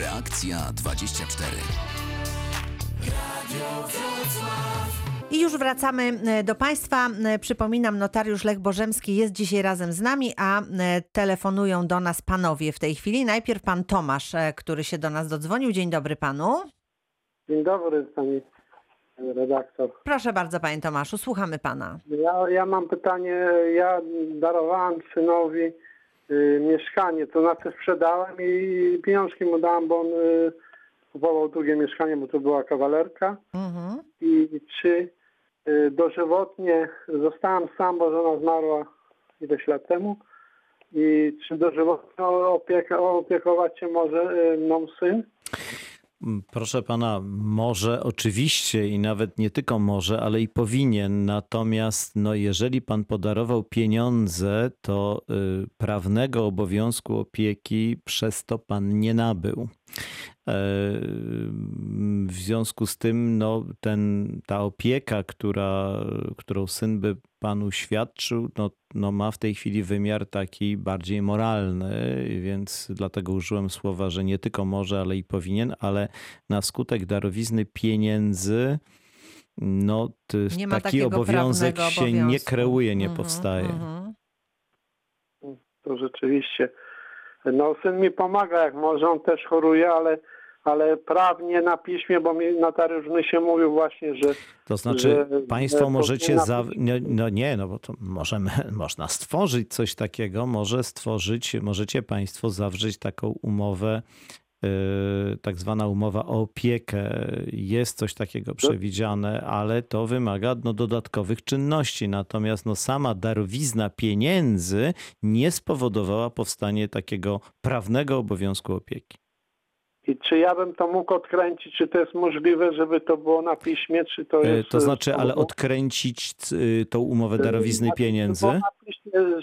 [0.00, 1.50] Reakcja 24.
[5.30, 6.96] I już wracamy e, do Państwa.
[7.26, 10.64] E, Przypominam, notariusz Lech Bożemski jest dzisiaj razem z nami, a e,
[11.12, 13.24] telefonują do nas panowie w tej chwili.
[13.24, 15.72] Najpierw pan Tomasz, który się do nas dodzwonił.
[15.72, 16.54] Dzień dobry panu.
[17.48, 18.40] Dzień dobry pani
[19.18, 19.90] redaktor.
[20.04, 21.98] Proszę bardzo, panie Tomaszu, słuchamy pana.
[22.06, 24.00] Ja, ja mam pytanie, ja
[24.40, 25.72] darowałem synowi
[26.60, 30.52] mieszkanie, to znaczy sprzedałem i pieniążki mu dałem, bo on y,
[31.12, 34.02] kupował drugie mieszkanie, bo to była kawalerka Mhm.
[34.20, 35.08] i czy
[35.68, 38.84] y, dożywotnie zostałem sam, bo żona zmarła
[39.40, 40.16] ileś lat temu
[40.92, 45.22] i czy dożywotnie opieka, opiekować się może y, mną syn?
[46.50, 51.24] Proszę pana, może oczywiście i nawet nie tylko może, ale i powinien.
[51.24, 55.22] Natomiast no, jeżeli pan podarował pieniądze, to
[55.62, 59.68] y, prawnego obowiązku opieki przez to pan nie nabył.
[60.48, 60.52] E,
[62.26, 66.00] W związku z tym no, ten, ta opieka, która,
[66.36, 72.24] którą syn by panu świadczył, no, no, ma w tej chwili wymiar taki bardziej moralny,
[72.42, 76.08] więc dlatego użyłem słowa, że nie tylko może, ale i powinien, ale
[76.50, 78.78] na skutek darowizny pieniędzy
[79.58, 82.50] no, t- Nie ma taki obowiązek się nie obowiązku.
[82.50, 83.68] kreuje, nie Mhm, powstaje.
[83.68, 84.14] mhm.
[85.82, 86.68] To rzeczywiście.
[87.52, 90.18] No syn mi pomaga jak może, on też choruje, ale,
[90.64, 94.34] ale prawnie na piśmie, bo mi notariusz mi się mówił właśnie, że
[94.66, 96.38] To znaczy, że- państwo że możecie.
[96.38, 96.64] Za...
[96.76, 100.46] No, no nie, no bo to możemy, można stworzyć coś takiego.
[100.46, 104.02] Może stworzyć, możecie państwo zawrzeć taką umowę,
[105.42, 107.26] tak zwana umowa o opiekę.
[107.52, 112.08] Jest coś takiego przewidziane, ale to wymaga no, dodatkowych czynności.
[112.08, 119.18] Natomiast no, sama darowizna pieniędzy nie spowodowała powstanie takiego prawnego obowiązku opieki.
[120.06, 123.56] i czy ja bym to mógł odkręcić, czy to jest możliwe, żeby to było na
[123.56, 124.68] piśmie, czy to E, jest...
[124.68, 128.46] To znaczy, ale odkręcić y, tą umowę darowizny pieniędzy.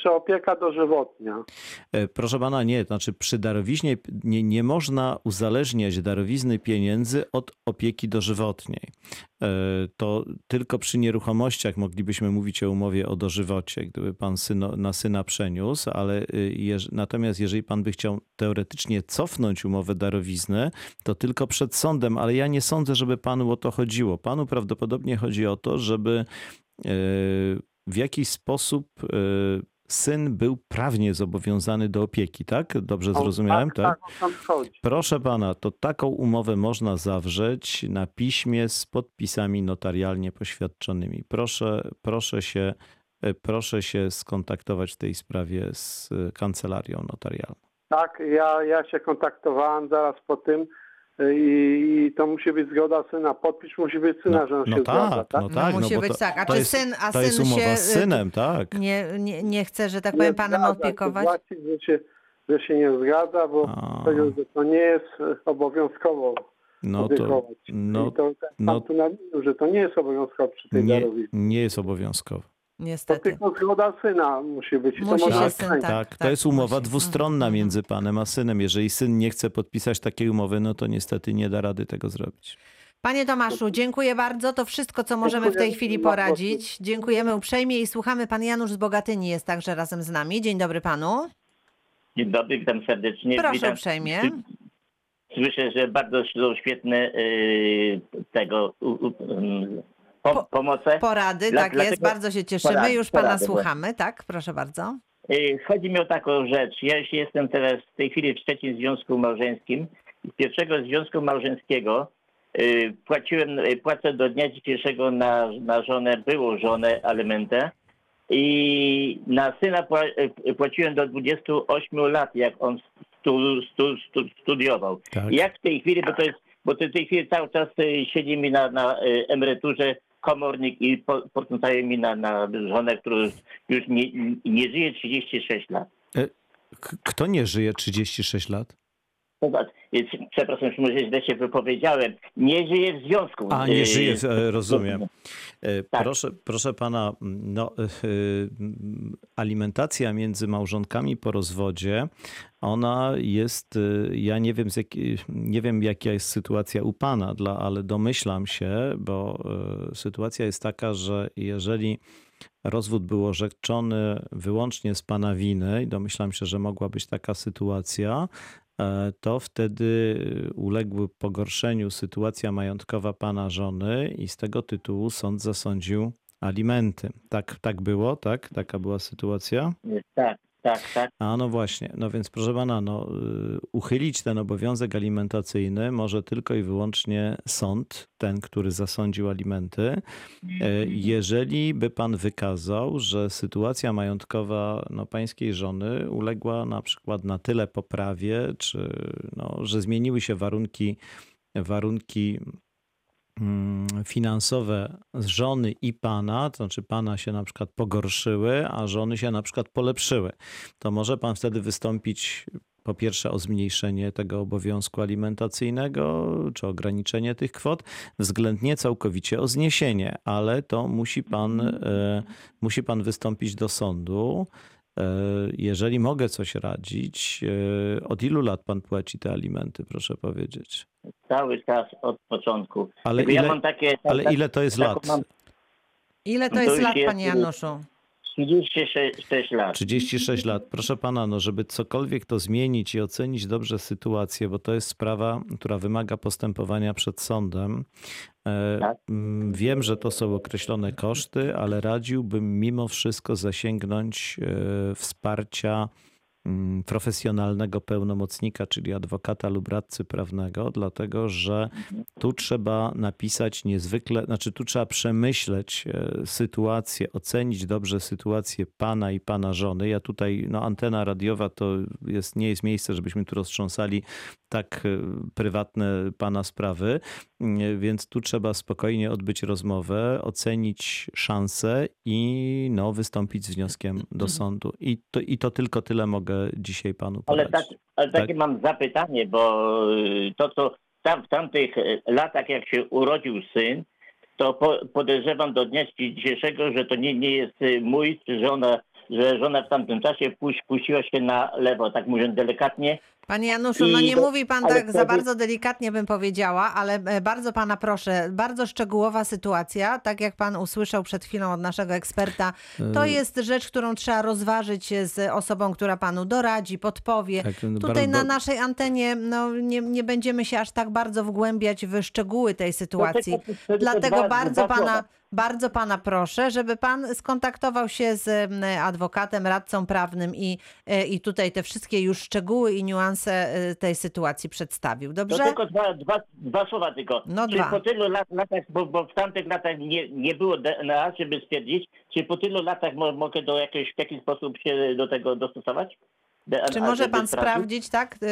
[0.03, 1.44] Że opieka dożywotnia.
[1.91, 8.09] E, Proszę pana, nie, znaczy przy darowiźnie nie, nie można uzależniać darowizny pieniędzy od opieki
[8.09, 8.81] dożywotniej.
[9.41, 9.47] E,
[9.97, 15.24] To tylko przy nieruchomościach moglibyśmy mówić o umowie o dożywocie, gdyby pan syno, na syna
[15.24, 20.72] przeniósł, ale y, jeż, natomiast jeżeli pan by chciał teoretycznie cofnąć umowę darowizny,
[21.03, 24.18] to tylko przed sądem, ale ja nie sądzę, żeby panu o to chodziło.
[24.18, 26.25] Panu prawdopodobnie chodzi o to, żeby
[26.85, 26.91] e,
[27.88, 29.08] w jakiś sposób e,
[29.88, 32.81] syn był prawnie zobowiązany do opieki, tak?
[32.81, 34.00] Dobrze zrozumiałem, tak?
[34.19, 34.31] tak?
[34.47, 34.64] Tak.
[34.81, 41.24] Proszę pana, to taką umowę można zawrzeć na piśmie z podpisami notarialnie poświadczonymi.
[41.30, 42.74] Proszę, proszę, się,
[43.22, 47.72] e, proszę się skontaktować w tej sprawie z e, kancelarią notarialną.
[47.90, 50.68] Tak, ja, ja się kontaktowałem zaraz po tym y,
[51.20, 53.34] i, i to musi być zgoda syna.
[53.34, 55.42] Podpis musi być syna, że on no się tak, zgadza, tak?
[55.42, 56.38] no tak, musi bo być to, tak.
[56.38, 58.74] A czy jest, syn- a to jest syn umowa się, z synem, tak?
[58.80, 61.24] Nie, nie, nie chce, że tak Nie powiem, panem zgadza się, opiekować?
[61.24, 62.00] Właśnie, że się,
[62.50, 64.04] że się nie zgadza, bo A.
[64.54, 66.36] to nie jest e, obowiązkowo
[66.84, 67.58] No to, opiekować.
[67.70, 71.00] no, I to ten no- tu nawinił, że to nie jest obowiązkowo przy tej nie,
[71.02, 71.28] darowiznie.
[71.40, 72.44] nie jest obowiązkowy.
[72.81, 73.19] To Niestety.
[73.30, 75.00] tylko zgoda syna musi być.
[75.00, 75.81] Musi to się syn, odkręcić.
[75.90, 76.09] tak.
[76.09, 76.90] Tak, to jest umowa musi.
[76.90, 78.62] dwustronna Mhm, między panem a synem.
[78.62, 82.58] Jeżeli syn nie chce podpisać takiej umowy, no to niestety nie da rady tego zrobić.
[83.02, 84.53] Panie Tomaszu, dziękuję bardzo.
[84.53, 86.78] To wszystko, co możemy w tej chwili poradzić.
[86.78, 88.28] Dziękujemy uprzejmie i słuchamy.
[88.28, 90.42] Pan Janusz z Bogatyni jest także razem z nami.
[90.42, 91.28] Dzień dobry panu.
[92.18, 93.36] Dzień dobry, witam serdecznie.
[93.38, 93.74] Proszę witam.
[93.74, 94.19] uprzejmie.
[95.34, 98.74] Słyszę, że bardzo są świetne y, tego
[100.22, 101.00] po, Po- pomoce.
[101.00, 102.02] Porady, Dla- tak jest.
[102.02, 102.74] Bardzo się cieszymy.
[102.74, 103.94] porady, Już pana porady, słuchamy.
[103.94, 104.98] Tak, proszę bardzo.
[105.34, 106.76] Y, Chodzi mi o taką rzecz.
[106.82, 109.88] Ja już jestem teraz w tej chwili w trzecim związku małżeńskim.
[110.26, 112.12] Z pierwszego związku małżeńskiego
[112.62, 117.72] y, płaciłem, y, płacę do dnia dzisiejszego na, na żonę, byłą żonę alimentę.
[118.30, 122.78] I na syna pła- płaciłem do 28 lat, jak on
[123.20, 125.00] stu, stu, stu, studiował.
[125.12, 125.24] Tak.
[125.31, 127.68] Jak w tej chwili, bo to jest, bo to w tej chwili cały czas
[128.13, 128.95] siedzi mi na, na
[129.30, 131.21] emeryturze komornik i po-
[131.83, 133.18] mi na, na żonę, która
[133.69, 134.12] już nie,
[134.45, 135.89] nie żyje 36 lat.
[136.79, 138.75] K- Kto nie żyje 36 lat?
[139.42, 139.68] Zobacz,
[140.32, 142.14] Przepraszam, że może źle się wypowiedziałem.
[142.38, 143.48] Nie żyje w związku.
[143.50, 145.08] A, nie Y, żyje, e, rozumiem.
[145.62, 146.04] E, Tak.
[146.04, 147.88] Proszę, proszę pana, no, e,
[149.36, 152.08] alimentacja między małżonkami po rozwodzie,
[152.62, 153.80] ona jest,
[154.12, 154.88] ja nie wiem, z jak,
[155.30, 159.44] nie wiem jaka jest sytuacja u pana, dla, ale domyślam się, bo
[159.94, 162.00] sytuacja jest taka, że jeżeli
[162.64, 168.28] rozwód był orzeczony wyłącznie z pana winy i domyślam się, że mogła być taka sytuacja,
[169.19, 170.15] to wtedy
[170.56, 177.09] uległy pogorszeniu sytuacja majątkowa pana żony i z tego tytułu sąd zasądził alimenty.
[177.29, 178.50] Tak, tak było, tak?
[178.50, 179.73] Taka była sytuacja?
[180.13, 181.12] Tak, tak, tak.
[181.19, 183.10] A no właśnie, no więc proszę pana, no,
[183.56, 190.02] y, uchylić ten obowiązek alimentacyjny może tylko i wyłącznie sąd, ten, który zasądził alimenty,
[190.62, 197.40] e, jeżeli by pan wykazał, że sytuacja majątkowa no, pańskiej żony uległa na przykład na
[197.40, 198.90] tyle poprawie, czy
[199.36, 200.98] no, że zmieniły się warunki,
[201.56, 202.40] warunki
[204.06, 209.31] finansowe z żony i pana, to znaczy pana się na przykład pogorszyły, a żony się
[209.31, 210.31] na przykład polepszyły,
[210.80, 212.45] to może pan wtedy wystąpić
[212.83, 217.83] po pierwsze o zmniejszenie tego obowiązku alimentacyjnego, czy ograniczenie tych kwot,
[218.19, 222.24] względnie całkowicie o zniesienie, ale to musi pan, e,
[222.62, 224.48] musi pan wystąpić do sądu.
[225.00, 225.04] E,
[225.58, 227.42] Jeżeli mogę coś radzić,
[228.00, 230.88] e, od ilu lat pan płaci te alimenty, proszę powiedzieć?
[231.28, 232.90] Cały czas od początku.
[233.04, 235.08] Ale Tylko ja ile, mam takie, ale tak- ile to jest lat?
[235.08, 235.22] Mam
[236.26, 237.84] Ile to to jest lat, jest- panie Januszu?
[238.36, 239.75] 36 lat.
[239.75, 240.63] 36 lat.
[240.72, 245.42] Proszę pana, no żeby cokolwiek to zmienić i ocenić dobrze sytuację, bo to jest sprawa,
[245.60, 247.86] która wymaga postępowania przed sądem.
[248.48, 248.98] E, Tak.
[249.10, 255.89] mm, Wiem, że to są określone koszty, ale radziłbym mimo wszystko zasięgnąć e, wsparcia
[256.86, 261.70] profesjonalnego pełnomocnika, czyli adwokata lub radcy prawnego, dlatego że
[262.20, 269.20] tu trzeba napisać niezwykle, znaczy tu trzeba przemyśleć e, sytuację, ocenić dobrze sytuację pana i
[269.20, 269.88] pana żony.
[269.88, 271.78] Ja tutaj, no antena radiowa to
[272.08, 274.04] jest, nie jest miejsce, żebyśmy tu roztrząsali
[274.50, 275.00] tak e,
[275.34, 277.31] prywatne pana sprawy, Mm,
[277.78, 284.74] więc tu trzeba spokojnie odbyć rozmowę, ocenić szanse i no, wystąpić z wnioskiem do sądu.
[284.80, 287.70] I to, I to tylko tyle mogę dzisiaj panu Ale, podać.
[287.70, 288.38] tak, ale takie Tak.
[288.38, 293.84] mam zapytanie, bo y, to, co tam, w tamtych y, latach, jak się urodził syn,
[294.38, 298.80] to po, podejrzewam do dnia dzisiejszego, że to nie, nie jest y, mój, czy żona,
[299.10, 303.00] że żona w tamtym czasie puś, puściła się na lewo, tak mówiąc delikatnie.
[303.27, 307.21] Panie Januszu, no nie mówi pan tak za wtedy- bardzo delikatnie, bym powiedziała, ale e,
[307.21, 312.53] bardzo pana proszę, bardzo szczegółowa sytuacja, tak jak pan usłyszał przed chwilą od naszego eksperta,
[312.94, 317.44] to E, jest rzecz, którą trzeba rozważyć z osobą, która panu doradzi, podpowie.
[317.44, 321.23] Tak, no, Tutaj bardzo- na naszej antenie no, nie, nie będziemy się aż tak bardzo
[321.23, 323.38] wgłębiać w szczegóły tej sytuacji.
[323.68, 328.51] tylko Dlatego dwa- bardzo dwa pana, bardzo pana proszę, żeby pan skontaktował się z
[328.81, 333.96] adwokatem, radcą prawnym i, e, i tutaj te wszystkie już szczegóły i niuanse e, tej
[333.96, 335.10] sytuacji przedstawił.
[335.10, 335.44] To Dobrze?
[335.44, 337.24] tylko dwa, dwa, dwa słowa tylko.
[337.25, 337.69] No czy dwa.
[337.69, 341.90] po tylu lat, latach, bo, bo w tamtych latach nie, nie było DNA, żeby stwierdzić,
[342.13, 345.98] czy po tylu latach mo, mogę do jakiegoś, w jakiś sposób się do tego dostosować?
[346.74, 348.16] Czy może pan sprawdzić, tak?
[348.24, 348.28] Y,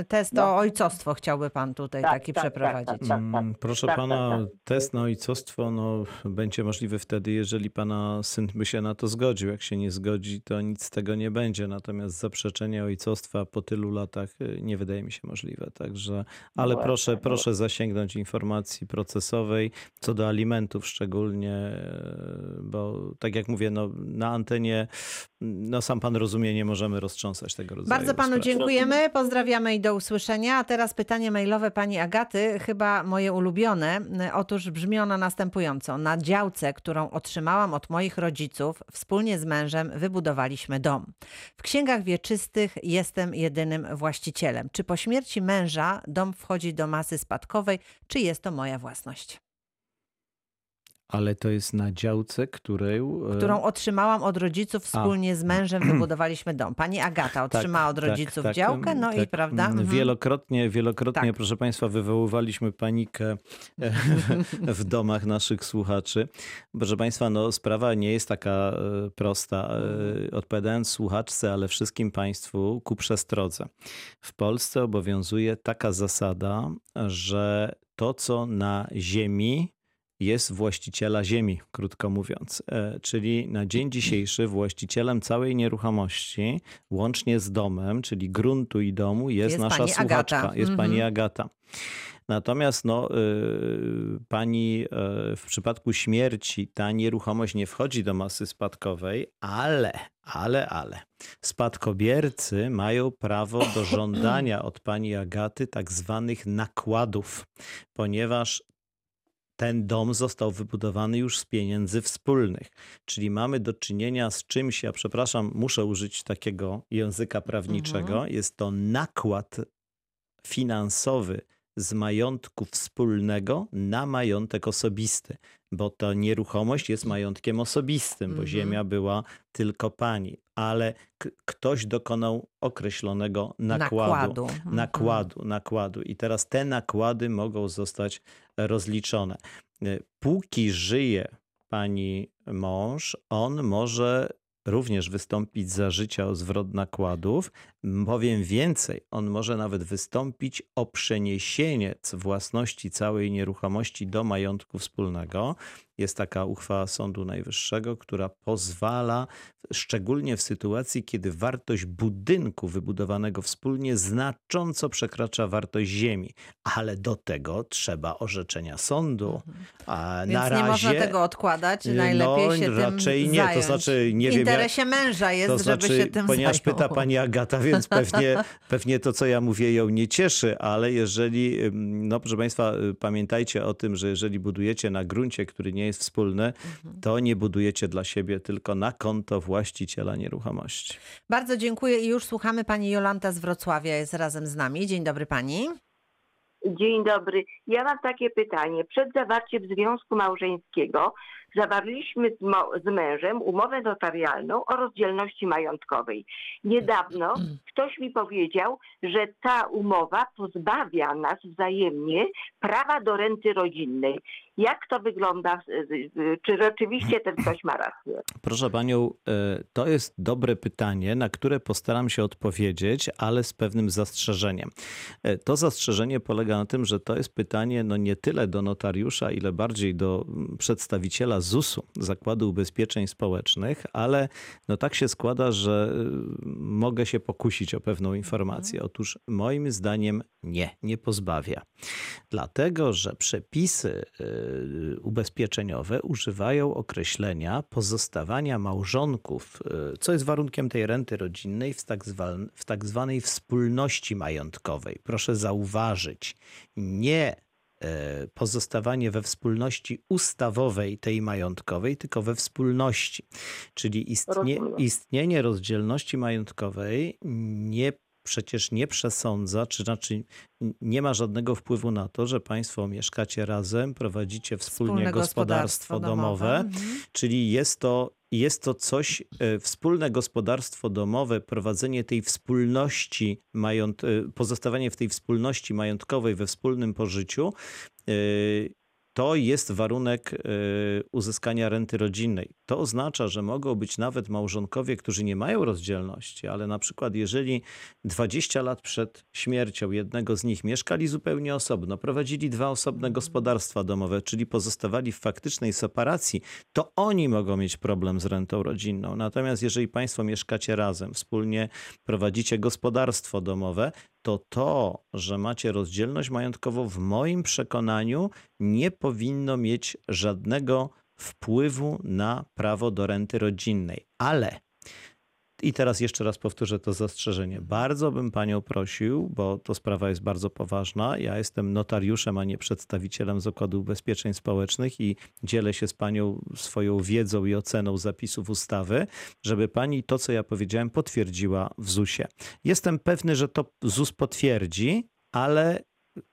[0.00, 0.42] y, Test No.
[0.44, 2.88] o ojcostwo chciałby pan tutaj Tak, taki tak, tak, przeprowadzić.
[3.00, 3.18] tak, tak.
[3.18, 8.48] Mm, Proszę tak, pana, tak, test na ojcostwo no, będzie możliwy wtedy, jeżeli pana syn
[8.54, 9.48] by się na to zgodził.
[9.50, 11.68] Jak się nie zgodzi, to nic z tego nie będzie.
[11.68, 15.70] Natomiast zaprzeczenie ojcostwa po tylu latach y, nie wydaje mi się możliwe.
[15.74, 16.24] Także,
[16.56, 17.18] ale właśnie, proszę, no.
[17.18, 19.70] proszę zasięgnąć informacji procesowej
[20.00, 21.54] co do alimentów szczególnie,
[22.58, 24.86] y, bo tak jak mówię, no, na antenie,
[25.40, 28.44] no sam pan rozumie, nie możemy roztrząsać tego rodzaju Bardzo panu spraw.
[28.44, 30.56] dziękujemy, pozdrawiamy i do usłyszenia.
[30.56, 34.00] A teraz pytanie mailowe pani Agaty, chyba moje ulubione.
[34.32, 35.98] Otóż brzmi ono następująco.
[35.98, 41.12] Na działce, którą otrzymałam od moich rodziców, wspólnie z mężem wybudowaliśmy dom.
[41.56, 44.68] W księgach wieczystych jestem jedynym właścicielem.
[44.72, 49.40] Czy po śmierci męża dom wchodzi do masy spadkowej, czy jest to moja własność?
[51.08, 53.00] Ale to jest na działce, której...
[53.36, 56.74] Którą otrzymałam od rodziców, wspólnie z mężem wybudowaliśmy dom.
[56.74, 59.30] Pani Agata otrzymała od rodziców działkę, no i tak.
[59.30, 59.64] prawda?
[59.66, 59.96] Mm, Mhm.
[59.96, 61.36] Wielokrotnie, wielokrotnie, Tak.
[61.36, 63.36] proszę Państwa, wywoływaliśmy panikę
[63.80, 63.90] e,
[64.78, 66.28] w domach naszych słuchaczy.
[66.78, 69.70] Proszę Państwa, no, sprawa nie jest taka e, prosta.
[70.32, 73.68] E, Odpowiadając słuchaczce, ale wszystkim Państwu ku przestrodze.
[74.20, 76.70] W Polsce obowiązuje taka zasada,
[77.06, 79.72] że to, co na ziemi,
[80.20, 82.62] jest właściciela ziemi, krótko mówiąc.
[82.72, 86.60] E, Czyli na dzień dzisiejszy właścicielem całej nieruchomości,
[86.90, 90.02] łącznie z domem, czyli gruntu i domu, jest, Jest nasza słuchaczka,
[90.38, 90.56] Agata.
[90.56, 90.76] jest Mhm.
[90.76, 91.48] pani Agata.
[92.28, 94.84] Natomiast no, y, pani
[95.32, 101.00] y, w przypadku śmierci ta nieruchomość nie wchodzi do masy spadkowej, ale, ale, ale
[101.44, 107.46] spadkobiercy mają prawo do żądania od pani Agaty tak zwanych nakładów,
[107.92, 108.62] ponieważ
[109.58, 112.68] ten dom został wybudowany już z pieniędzy wspólnych.
[113.04, 118.32] Czyli mamy do czynienia z czymś, ja przepraszam, muszę użyć takiego języka prawniczego, Mhm.
[118.32, 119.56] jest to nakład
[120.46, 121.40] finansowy
[121.78, 125.36] z majątku wspólnego na majątek osobisty,
[125.72, 128.46] bo ta nieruchomość jest majątkiem osobistym, bo Mhm.
[128.48, 134.42] ziemia była tylko pani, ale k- ktoś dokonał określonego nakładu Nakładu.
[134.48, 134.74] Mhm.
[134.76, 136.02] nakładu, nakładu.
[136.02, 138.22] I teraz te nakłady mogą zostać
[138.56, 139.36] rozliczone.
[139.82, 141.28] E, Póki żyje
[141.68, 144.28] pani mąż, on może
[144.66, 147.52] również wystąpić za życia o zwrot nakładów.
[148.06, 155.56] Powiem więcej, on może nawet wystąpić o przeniesienie własności całej nieruchomości do majątku wspólnego.
[155.98, 159.26] Jest taka uchwała Sądu Najwyższego, która pozwala,
[159.72, 166.34] szczególnie w sytuacji, kiedy wartość budynku wybudowanego wspólnie znacząco przekracza wartość ziemi,
[166.76, 169.40] ale do tego trzeba orzeczenia sądu.
[169.86, 171.86] A Więc na nie razie, można tego odkładać.
[171.86, 173.64] y, Najlepiej no, się raczej tym nie, to zająć.
[173.64, 176.76] znaczy nie w wiem, interesie męża jest, to znaczy, żeby się tym ponieważ zajął.
[176.76, 181.58] pyta pani Agata, więc pewnie, pewnie to, co ja mówię, ją nie cieszy, ale jeżeli,
[181.72, 186.00] no proszę państwa, y, pamiętajcie o tym, że jeżeli budujecie na gruncie, który nie jest
[186.00, 187.00] wspólny, Mhm.
[187.00, 190.94] to nie budujecie dla siebie, tylko na konto właściciela nieruchomości.
[191.30, 194.86] Bardzo dziękuję i już słuchamy pani Jolanta z Wrocławia jest razem z nami.
[194.86, 195.68] Dzień dobry pani.
[196.66, 197.44] Dzień dobry.
[197.66, 198.84] Ja mam takie pytanie.
[198.84, 201.14] Przed zawarciem związku małżeńskiego
[201.56, 202.38] zawarliśmy z,
[202.84, 206.24] z mężem umowę notarialną o rozdzielności majątkowej.
[206.64, 207.34] Niedawno
[207.72, 212.26] ktoś mi powiedział, że ta umowa pozbawia nas wzajemnie
[212.60, 214.20] prawa do renty rodzinnej.
[214.58, 215.62] Jak to wygląda?
[216.46, 218.20] Czy rzeczywiście ten ktoś ma rację?
[218.42, 223.90] Proszę panią, e, to jest dobre pytanie, na które postaram się odpowiedzieć, ale z pewnym
[223.90, 224.70] zastrzeżeniem.
[225.22, 229.30] E, To zastrzeżenie polega na tym, że to jest pytanie no nie tyle do notariusza,
[229.30, 234.28] ile bardziej do mm, przedstawiciela ZUS-u, Zakładu Ubezpieczeń Społecznych, ale
[234.68, 238.82] no tak się składa, że y, mogę się pokusić o pewną informację.
[238.82, 241.62] Otóż moim zdaniem nie, nie pozbawia.
[242.30, 244.47] Dlatego, że przepisy y,
[245.02, 249.62] ubezpieczeniowe używają określenia pozostawania małżonków,
[249.94, 254.98] y, co jest warunkiem tej renty rodzinnej w tak, zwa, w tak zwanej wspólności majątkowej.
[255.02, 256.36] Proszę zauważyć,
[256.76, 257.36] nie
[257.80, 263.24] e, pozostawanie we wspólności ustawowej tej majątkowej, tylko we wspólności.
[263.74, 267.92] Czyli istnie, istnienie rozdzielności majątkowej nie
[268.28, 270.24] przecież nie przesądza, czy znaczy
[270.80, 276.56] nie ma żadnego wpływu na to, że państwo mieszkacie razem, prowadzicie wspólnie Wspólne gospodarstwo domowe,
[276.58, 277.00] Mhm.
[277.12, 284.08] czyli jest to, jest to coś, e, wspólne gospodarstwo domowe, prowadzenie tej wspólności, mająt, e,
[284.34, 287.52] pozostawanie w tej wspólności majątkowej we wspólnym pożyciu,
[288.08, 288.12] e,
[289.18, 290.38] to jest warunek e,
[291.12, 292.50] uzyskania renty rodzinnej.
[292.66, 297.62] To oznacza, że mogą być nawet małżonkowie, którzy nie mają rozdzielności, ale na przykład jeżeli
[298.04, 304.22] 20 lat przed śmiercią jednego z nich mieszkali zupełnie osobno, prowadzili dwa osobne gospodarstwa domowe,
[304.22, 306.40] czyli pozostawali w faktycznej separacji,
[306.72, 309.16] to oni mogą mieć problem z rentą rodzinną.
[309.16, 311.68] Natomiast jeżeli Państwo mieszkacie razem, wspólnie
[312.04, 319.96] prowadzicie gospodarstwo domowe, to to, że macie rozdzielność majątkową, w moim przekonaniu nie powinno mieć
[320.08, 324.06] żadnego wpływu na prawo do renty rodzinnej.
[324.18, 324.60] Ale
[325.62, 327.60] i teraz jeszcze raz powtórzę to zastrzeżenie.
[327.60, 331.18] Bardzo bym panią prosił, bo to sprawa jest bardzo poważna.
[331.18, 336.98] Ja jestem notariuszem, a nie przedstawicielem Zakładu Ubezpieczeń Społecznych i dzielę się z panią swoją
[336.98, 339.06] wiedzą i oceną zapisów ustawy,
[339.42, 342.28] żeby pani to, co ja powiedziałem, potwierdziła w ZUS-ie.
[342.64, 345.84] Jestem pewny, że to ZUS potwierdzi, ale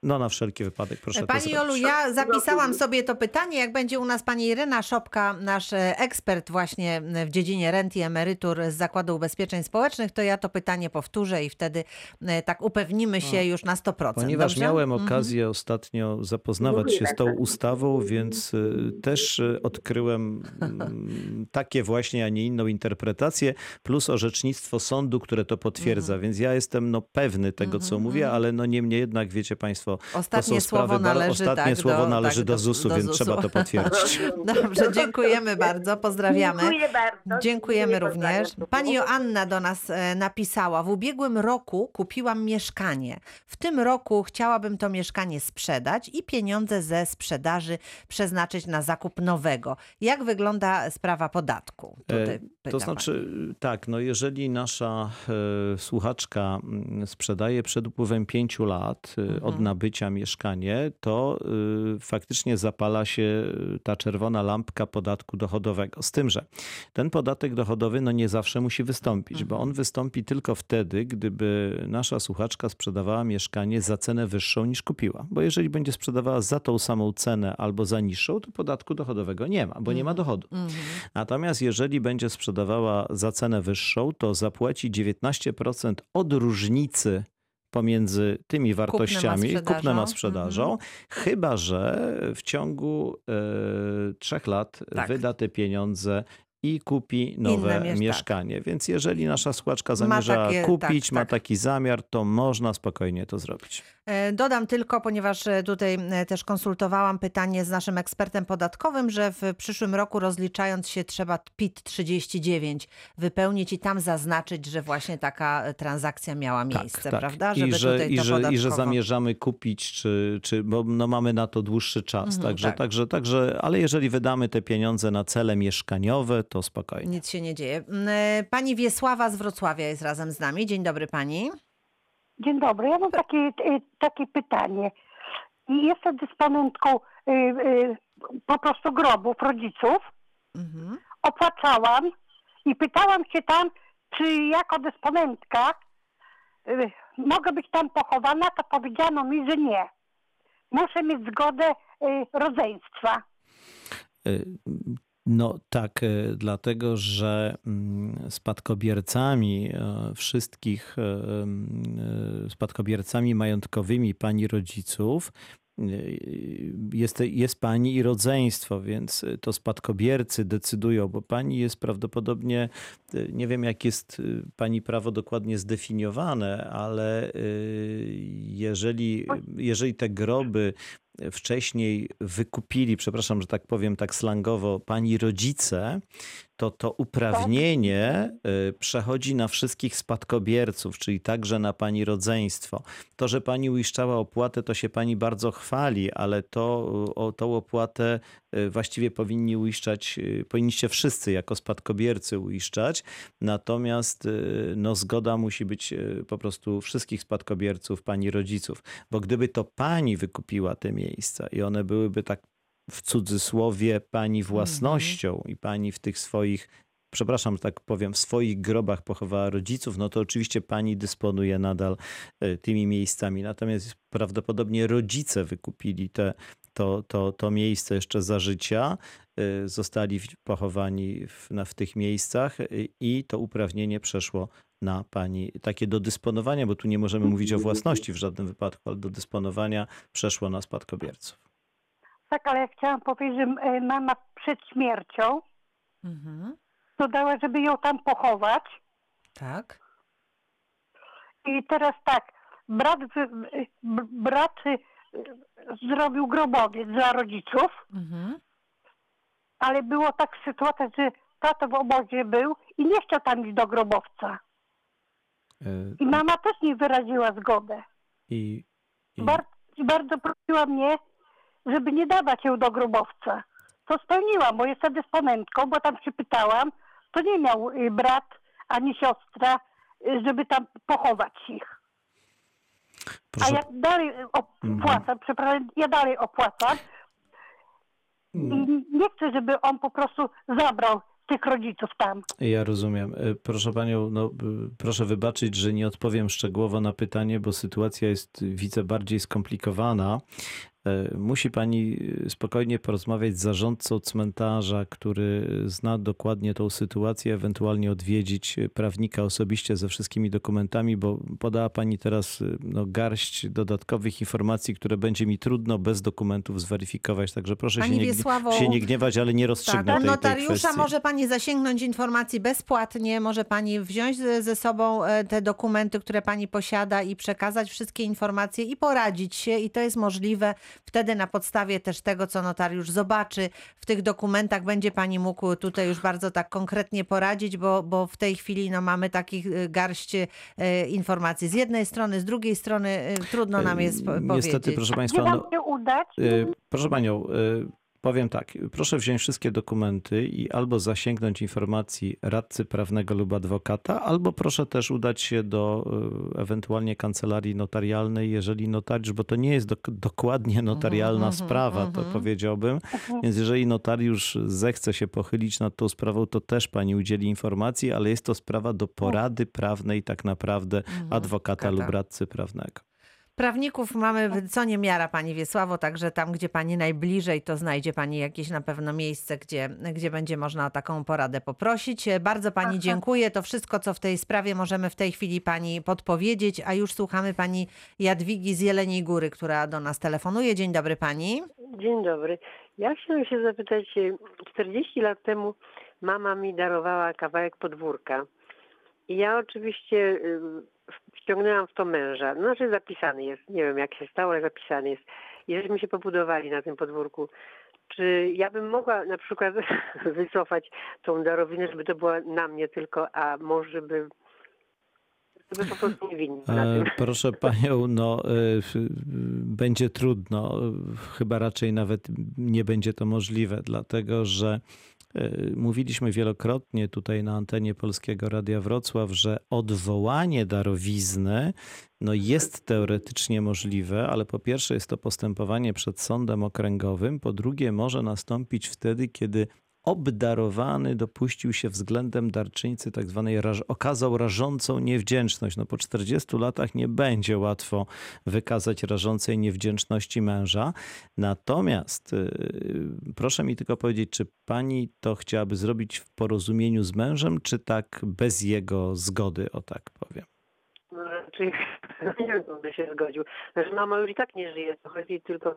[0.03, 1.51] no na wszelki wypadek proszę Pani.
[1.51, 3.57] Jolu, ja zapisałam sobie to pytanie.
[3.57, 8.01] Jak będzie u nas pani Irena Szopka, nasz e, ekspert właśnie w dziedzinie rent i
[8.01, 11.83] emerytur z Zakładu Ubezpieczeń Społecznych, to ja to pytanie powtórzę i wtedy
[12.21, 14.13] e, tak upewnimy się już na 100%.
[14.13, 14.65] Ponieważ dobrze?
[14.65, 15.07] miałem Mhm.
[15.07, 22.29] okazję ostatnio zapoznawać się z tą ustawą, więc y, też odkryłem mm, takie właśnie, a
[22.29, 23.53] nie inną interpretację,
[23.83, 26.13] plus orzecznictwo sądu, które to potwierdza.
[26.13, 26.21] Mhm.
[26.21, 29.74] Więc ja jestem no, pewny tego, co mówię, ale no niemniej jednak, wiecie Państwo,
[30.13, 32.95] Ostatnie są sprawy, słowo należy, ostatnie tak, słowo do- należy tak, do do- ZUS-u, do
[32.95, 33.23] więc ZUS-u.
[33.23, 34.19] trzeba to potwierdzić.
[34.63, 36.61] Dobrze, dziękujemy bardzo, pozdrawiamy.
[36.61, 37.41] Dziękuję bardzo.
[37.41, 38.49] Dziękujemy również.
[38.69, 43.19] Pani Joanna do nas e, napisała: W ubiegłym roku kupiłam mieszkanie.
[43.47, 47.77] W tym roku chciałabym to mieszkanie sprzedać i pieniądze ze sprzedaży
[48.07, 49.77] przeznaczyć na zakup nowego.
[50.01, 51.97] Jak wygląda sprawa podatku?
[52.07, 53.27] Tutaj E, To znaczy,
[53.59, 55.09] tak, no jeżeli nasza
[55.73, 59.63] e, słuchaczka mm, sprzedaje przed upływem pięciu lat, e, od Mhm.
[59.63, 61.39] nabycia mieszkanie, to
[61.95, 63.21] y, faktycznie zapala się
[63.75, 66.03] y, ta czerwona lampka podatku dochodowego.
[66.03, 66.45] Z tym, że
[66.93, 69.69] ten podatek dochodowy no nie zawsze musi wystąpić, bo Mhm.
[69.69, 75.25] on wystąpi tylko wtedy, gdyby nasza słuchaczka sprzedawała mieszkanie za cenę wyższą niż kupiła.
[75.31, 79.67] Bo jeżeli będzie sprzedawała za tą samą cenę albo za niższą, to podatku dochodowego nie
[79.67, 80.47] ma, bo nie ma dochodu.
[80.51, 80.69] Mhm.
[81.15, 87.23] Natomiast jeżeli będzie sprzedawała za cenę wyższą, to zapłaci 19% od różnicy
[87.79, 89.75] pomiędzy tymi wartościami, sprzedażą.
[89.75, 90.89] kupnem a sprzedażą, Mhm.
[91.09, 93.33] chyba że w ciągu e,
[94.19, 95.07] trzech lat Tak.
[95.07, 96.23] wyda te pieniądze
[96.63, 98.61] i kupi nowe Inne miesz- mieszkanie.
[98.61, 101.29] Więc jeżeli nasza skłaczka zamierza takie- kupić, tak, ma tak.
[101.29, 103.83] taki zamiar, to można spokojnie to zrobić.
[104.05, 109.31] E, Dodam tylko, ponieważ e, tutaj e, też konsultowałam pytanie z naszym ekspertem podatkowym, że
[109.31, 115.73] w przyszłym roku rozliczając się trzeba PIT 39 wypełnić i tam zaznaczyć, że właśnie taka
[115.73, 117.55] transakcja miała miejsce, prawda?
[117.55, 121.07] Tak, I że, tutaj i, to że, I że zamierzamy kupić, czy, czy, bo no
[121.07, 122.25] mamy na to dłuższy czas.
[122.25, 122.77] Mhm, także, tak.
[122.77, 127.09] także, także, ale jeżeli wydamy te pieniądze na cele mieszkaniowe, to spokojnie.
[127.09, 127.83] Nic się nie dzieje.
[127.87, 130.65] M, e, Pani Wiesława z Wrocławia jest razem z nami.
[130.65, 131.51] Dzień dobry pani.
[132.39, 132.89] Dzień dobry.
[132.89, 134.91] Ja mam takie, y, takie pytanie.
[135.69, 136.99] Jestem dysponentką
[137.29, 137.97] y, y,
[138.45, 139.97] po prostu grobów rodziców.
[140.55, 140.97] Mhm.
[141.21, 142.11] Opłacałam
[142.65, 143.69] i pytałam się tam,
[144.17, 145.73] czy jako dysponentka
[147.17, 149.89] mogę być tam pochowana, to powiedziano mi, że nie.
[150.71, 151.73] Muszę mieć zgodę
[152.33, 153.23] rodzeństwa.
[155.25, 165.31] No tak, y, dlatego że mm, spadkobiercami e, wszystkich, e, e, spadkobiercami majątkowymi pani rodziców
[166.93, 172.69] jest, jest pani i rodzeństwo, więc to spadkobiercy decydują, bo pani jest prawdopodobnie,
[173.33, 174.21] nie wiem jak jest
[174.55, 177.31] pani prawo dokładnie zdefiniowane, ale
[178.39, 179.25] jeżeli,
[179.57, 180.73] jeżeli te groby
[181.31, 185.99] wcześniej wykupili, przepraszam, że tak powiem tak slangowo, pani rodzice,
[186.57, 188.31] to to uprawnienie
[188.69, 192.83] y, przechodzi na wszystkich spadkobierców, czyli także na pani rodzeństwo.
[193.15, 197.55] To, że pani uiszczała opłatę, to się pani bardzo chwali, ale to, y, o tą
[197.55, 198.19] opłatę
[198.57, 203.03] y, właściwie powinni uiszczać, powinniście wszyscy jako spadkobiercy uiszczać,
[203.41, 204.27] natomiast
[204.75, 205.93] no, zgoda musi być
[206.27, 211.83] po prostu wszystkich spadkobierców, pani rodziców, bo gdyby to pani wykupiła te miejsca i one
[211.83, 212.41] byłyby tak
[212.91, 216.67] w cudzysłowie pani własnością i pani w tych swoich,
[217.13, 221.97] przepraszam, że tak powiem, w swoich grobach pochowała rodziców, no to oczywiście pani dysponuje nadal
[222.39, 223.43] e, tymi miejscami.
[223.43, 226.33] Natomiast prawdopodobnie rodzice wykupili te,
[226.73, 228.97] to, to, to miejsce jeszcze za życia,
[229.37, 232.65] e, zostali pochowani w, na, w tych miejscach e,
[232.99, 234.49] i to uprawnienie przeszło
[234.81, 238.81] na pani, takie do dysponowania, bo tu nie możemy mówić o własności w żadnym wypadku,
[238.85, 241.44] ale do dysponowania przeszło na spadkobierców.
[242.29, 245.41] Tak, ale ja chciałam powiedzieć, że y, mama przed śmiercią
[246.03, 246.57] Mhm.
[246.99, 248.63] dodała, żeby ją tam pochować.
[249.33, 249.79] Tak.
[251.45, 252.31] I teraz tak,
[252.69, 252.99] brat,
[254.11, 254.77] brat y,
[255.89, 258.39] zrobił grobowiec dla rodziców, Mhm.
[259.59, 261.09] ale było tak sytuacja, że
[261.39, 264.39] tato w obozie był i nie chciał tam iść do grobowca.
[265.61, 265.67] E,
[265.99, 267.83] I mama też nie wyraziła zgodę.
[268.29, 268.63] I,
[269.17, 269.45] i Bar-
[269.77, 270.97] I bardzo prosiła mnie,
[271.65, 273.43] żeby nie dawać ją do grobowca.
[273.87, 276.71] To spełniłam, bo jestem dysponentką, bo tam się pytałam,
[277.11, 278.25] to nie miał y, brat
[278.67, 279.59] ani siostra,
[280.07, 281.81] y, żeby tam pochować ich.
[283.07, 286.77] A proszę, ja dalej opłacam, przepraszam, ja dalej opłacam
[288.33, 288.39] i
[288.91, 292.21] nie chcę, żeby on po prostu zabrał tych rodziców tam.
[292.39, 293.13] ja rozumiem.
[293.17, 294.29] E, Proszę panią, no,
[294.77, 300.17] proszę wybaczyć, że nie odpowiem szczegółowo na pytanie, bo sytuacja jest, widzę, bardziej skomplikowana.
[300.85, 307.91] E, Musi pani e, spokojnie porozmawiać z zarządcą cmentarza, który zna dokładnie tą sytuację, ewentualnie
[307.91, 314.75] odwiedzić e, prawnika osobiście ze wszystkimi dokumentami, bo podała pani teraz no, garść dodatkowych informacji,
[314.75, 317.31] które będzie mi trudno bez dokumentów zweryfikować.
[317.31, 320.11] Także proszę Pani się nie, Wiesławo, się nie gniewać, ale nie rozstrzygnę Tak, tej, tej
[320.11, 320.77] notariusza kwestii.
[320.77, 327.01] może pani zasięgnąć informacji bezpłatnie, może pani wziąć ze, sobą te dokumenty, które pani posiada
[327.01, 330.55] i przekazać wszystkie informacje i poradzić się i to jest możliwe.
[330.85, 335.87] Wtedy na podstawie też tego, co notariusz zobaczy w tych dokumentach, będzie pani mógł tutaj
[335.87, 340.15] już bardzo tak konkretnie poradzić, bo, bo w tej chwili no, mamy takich e, garść
[340.15, 340.27] e,
[340.87, 344.75] informacji z jednej strony, z drugiej strony e, trudno nam jest Niestety, powiedzieć.
[344.75, 346.07] proszę Gdzie państwa, no, się udać?
[346.69, 347.27] proszę panią,
[348.05, 354.31] powiem tak, proszę wziąć wszystkie dokumenty i albo zasięgnąć informacji radcy prawnego lub adwokata, albo
[354.31, 355.91] proszę też udać się do
[356.35, 361.81] y, ewentualnie kancelarii notarialnej, jeżeli notariusz, bo to nie jest dok- dokładnie notarialna mhm, sprawa,
[361.81, 362.13] to mhm.
[362.13, 362.79] powiedziałbym.
[363.23, 368.09] Więc jeżeli notariusz zechce się pochylić nad tą sprawą, to też pani udzieli informacji, ale
[368.09, 372.94] jest to sprawa do porady prawnej tak naprawdę adwokata lub radcy prawnego.
[373.35, 378.49] Prawników mamy co niemiara, pani Wiesławo, także tam, gdzie pani najbliżej, to znajdzie pani jakieś
[378.49, 382.05] na pewno miejsce, gdzie, gdzie będzie można o taką poradę poprosić.
[382.21, 383.31] Bardzo pani dziękuję.
[383.31, 387.33] To wszystko, co w tej sprawie możemy w tej chwili pani podpowiedzieć, a już słuchamy
[387.33, 387.67] pani
[387.99, 390.55] Jadwigi z Jeleniej Góry, która do nas telefonuje.
[390.55, 391.41] Dzień dobry pani.
[391.77, 392.37] Dzień dobry.
[392.77, 394.17] Ja chciałam się zapytać, e,
[394.51, 395.53] 40 lat temu
[396.01, 398.25] mama mi darowała kawałek podwórka.
[399.07, 400.39] I ja oczywiście y,
[401.25, 402.35] wciągnęłam w to męża.
[402.35, 405.03] No, Znaczy zapisany jest, nie wiem jak się stało, ale zapisany jest.
[405.47, 407.29] I żeśmy się pobudowali na tym podwórku.
[407.87, 409.53] Czy ja bym mogła na przykład
[410.17, 410.69] wycofać
[411.03, 414.07] tą darowinę, żeby to była na mnie tylko, a może by,
[416.47, 416.83] E.
[416.97, 418.29] Proszę panią, no e,
[419.45, 420.61] będzie trudno,
[421.17, 422.07] chyba raczej nawet
[422.37, 424.59] nie będzie to możliwe, dlatego że
[425.55, 431.53] mówiliśmy wielokrotnie tutaj na antenie Polskiego Radia Wrocław, że odwołanie darowizny
[432.01, 437.71] no jest teoretycznie możliwe, ale po pierwsze jest to postępowanie przed sądem okręgowym, po drugie
[437.71, 439.47] może nastąpić wtedy, kiedy
[439.85, 445.57] obdarowany dopuścił się względem darczyńcy tak zwanej, okazał rażącą niewdzięczność.
[445.57, 447.85] No po 40 latach nie będzie łatwo
[448.25, 450.73] wykazać rażącej niewdzięczności męża.
[451.17, 457.41] Natomiast yy, proszę mi tylko powiedzieć, czy pani to chciałaby zrobić w porozumieniu z mężem,
[457.41, 460.34] czy tak bez jego zgody, o tak powiem?
[460.95, 461.51] No raczej
[462.19, 463.23] nie wiem, by się zgodził.
[463.53, 465.49] Znaczy mama już i tak nie żyje, to chodzi tylko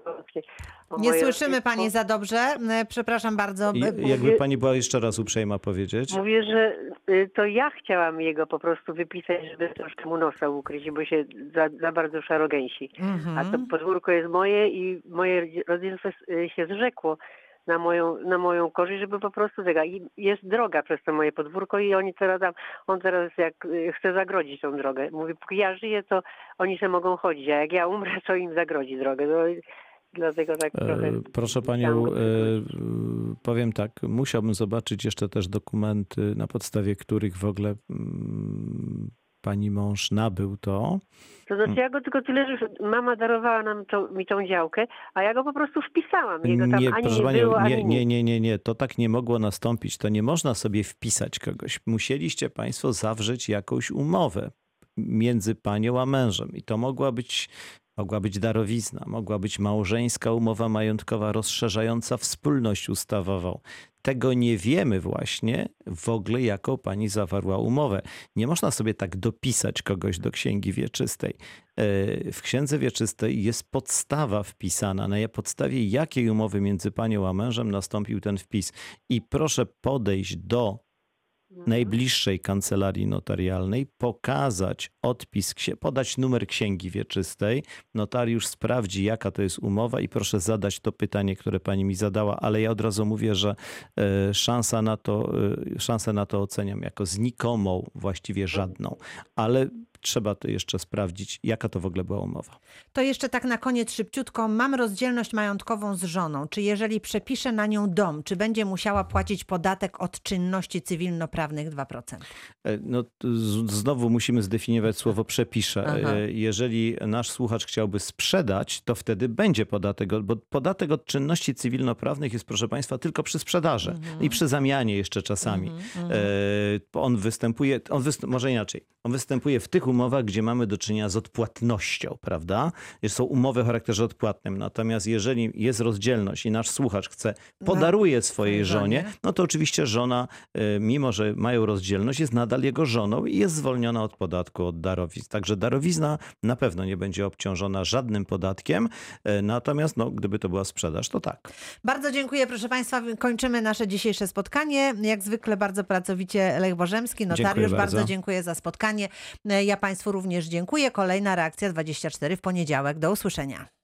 [0.90, 2.36] o Nie moje słyszymy pani za dobrze.
[2.70, 3.72] E, Przepraszam bardzo.
[3.74, 6.16] I, jakby pani była jeszcze raz uprzejma powiedzieć.
[6.16, 6.76] Mówię, że
[7.10, 11.24] y, to ja chciałam jego po prostu wypisać, żeby troszkę mu nosa ukryć, bo się
[11.54, 12.90] za, za bardzo szarogęsi.
[13.36, 13.66] A to Mhm.
[13.66, 17.18] podwórko jest moje i moje rodzeństwo y, się zrzekło
[17.68, 19.84] na moją, na moją korzyść, żeby po prostu tego.
[19.84, 22.52] I jest droga przez to moje podwórko i oni teraz tam,
[22.86, 25.10] on teraz jak y, chce zagrodzić tą drogę.
[25.10, 26.22] Mówi, póki ja żyję, to
[26.58, 29.26] oni se mogą chodzić, a jak ja umrę, to im zagrodzi drogę.
[29.26, 29.38] No,
[30.12, 31.08] dlatego tak trochę...
[31.08, 32.20] E, Proszę chciałam panią, e,
[33.42, 40.10] powiem tak, musiałbym zobaczyć jeszcze też dokumenty, na podstawie których w ogóle mm, pani mąż
[40.10, 40.98] nabył to.
[41.48, 45.22] To znaczy ja go tylko tyle, że mama darowała nam to, mi tą działkę, a
[45.22, 46.40] ja go po prostu wpisałam.
[46.44, 48.98] Jego tam Nie, ani proszę nie panią, było, nie, nie, nie, nie, nie, to tak
[48.98, 49.98] nie mogło nastąpić.
[49.98, 51.80] To nie można sobie wpisać kogoś.
[51.86, 54.50] Musieliście państwo zawrzeć jakąś umowę
[54.96, 57.48] między panią a mężem i to mogła być
[57.98, 63.60] Mogła być darowizna, mogła być małżeńska umowa majątkowa rozszerzająca wspólność ustawową.
[64.02, 68.02] Tego nie wiemy właśnie w ogóle, jaką pani zawarła umowę.
[68.36, 71.34] Nie można sobie tak dopisać kogoś do księgi wieczystej.
[71.76, 77.70] E, W księdze wieczystej jest podstawa wpisana, na podstawie jakiej umowy między panią a mężem
[77.70, 78.72] nastąpił ten wpis.
[79.08, 80.87] I proszę podejść do
[81.50, 87.62] najbliższej kancelarii notarialnej, pokazać odpis, podać numer księgi wieczystej.
[87.94, 92.36] Notariusz sprawdzi, jaka to jest umowa i proszę zadać to pytanie, które pani mi zadała,
[92.36, 93.54] ale ja od razu mówię, że
[93.98, 95.32] e, szansa na to,
[95.76, 98.96] e, szansę na to oceniam jako znikomą, właściwie żadną,
[99.36, 99.68] ale
[100.00, 102.58] trzeba to jeszcze sprawdzić, jaka to w ogóle była umowa.
[102.92, 104.48] To jeszcze tak na koniec szybciutko.
[104.48, 106.48] Mam rozdzielność majątkową z żoną.
[106.48, 112.16] Czy jeżeli przepiszę na nią dom, czy będzie musiała płacić podatek od czynności cywilnoprawnych 2%?
[112.64, 113.04] E, No,
[113.66, 115.84] znowu musimy zdefiniować słowo przepiszę.
[115.86, 116.12] Aha.
[116.14, 121.54] E, Jeżeli nasz słuchacz chciałby sprzedać, to wtedy będzie podatek, od- bo podatek od czynności
[121.54, 125.68] cywilnoprawnych jest, proszę Państwa, tylko przy sprzedaży i przy zamianie jeszcze czasami.
[125.96, 126.12] E,
[126.92, 131.08] On występuje, on wyst- może inaczej, on występuje w tych umowach, gdzie mamy do czynienia
[131.08, 132.72] z odpłatnością, prawda?
[133.08, 134.58] Są umowy o charakterze odpłatnym.
[134.58, 139.04] Natomiast jeżeli jest rozdzielność i nasz słuchacz chce, podaruje swojej żonie.
[139.22, 143.54] no to oczywiście żona, e, mimo że mają rozdzielność, jest nadal jego żoną i jest
[143.54, 145.28] zwolniona od podatku od darowizn.
[145.30, 148.88] Także darowizna na pewno nie będzie obciążona żadnym podatkiem,
[149.24, 151.52] e, natomiast no, gdyby to była sprzedaż, to tak.
[151.84, 153.02] Bardzo dziękuję, proszę Państwa.
[153.18, 154.94] Kończymy nasze dzisiejsze spotkanie.
[155.02, 157.46] Jak zwykle bardzo pracowicie Lech Bożemski, notariusz.
[157.46, 157.96] Dziękuję bardzo.
[157.96, 159.08] bardzo dziękuję za spotkanie.
[159.78, 160.90] Państwu również dziękuję.
[160.90, 162.98] Kolejna reakcja 24 w poniedziałek.
[162.98, 163.77] Do usłyszenia.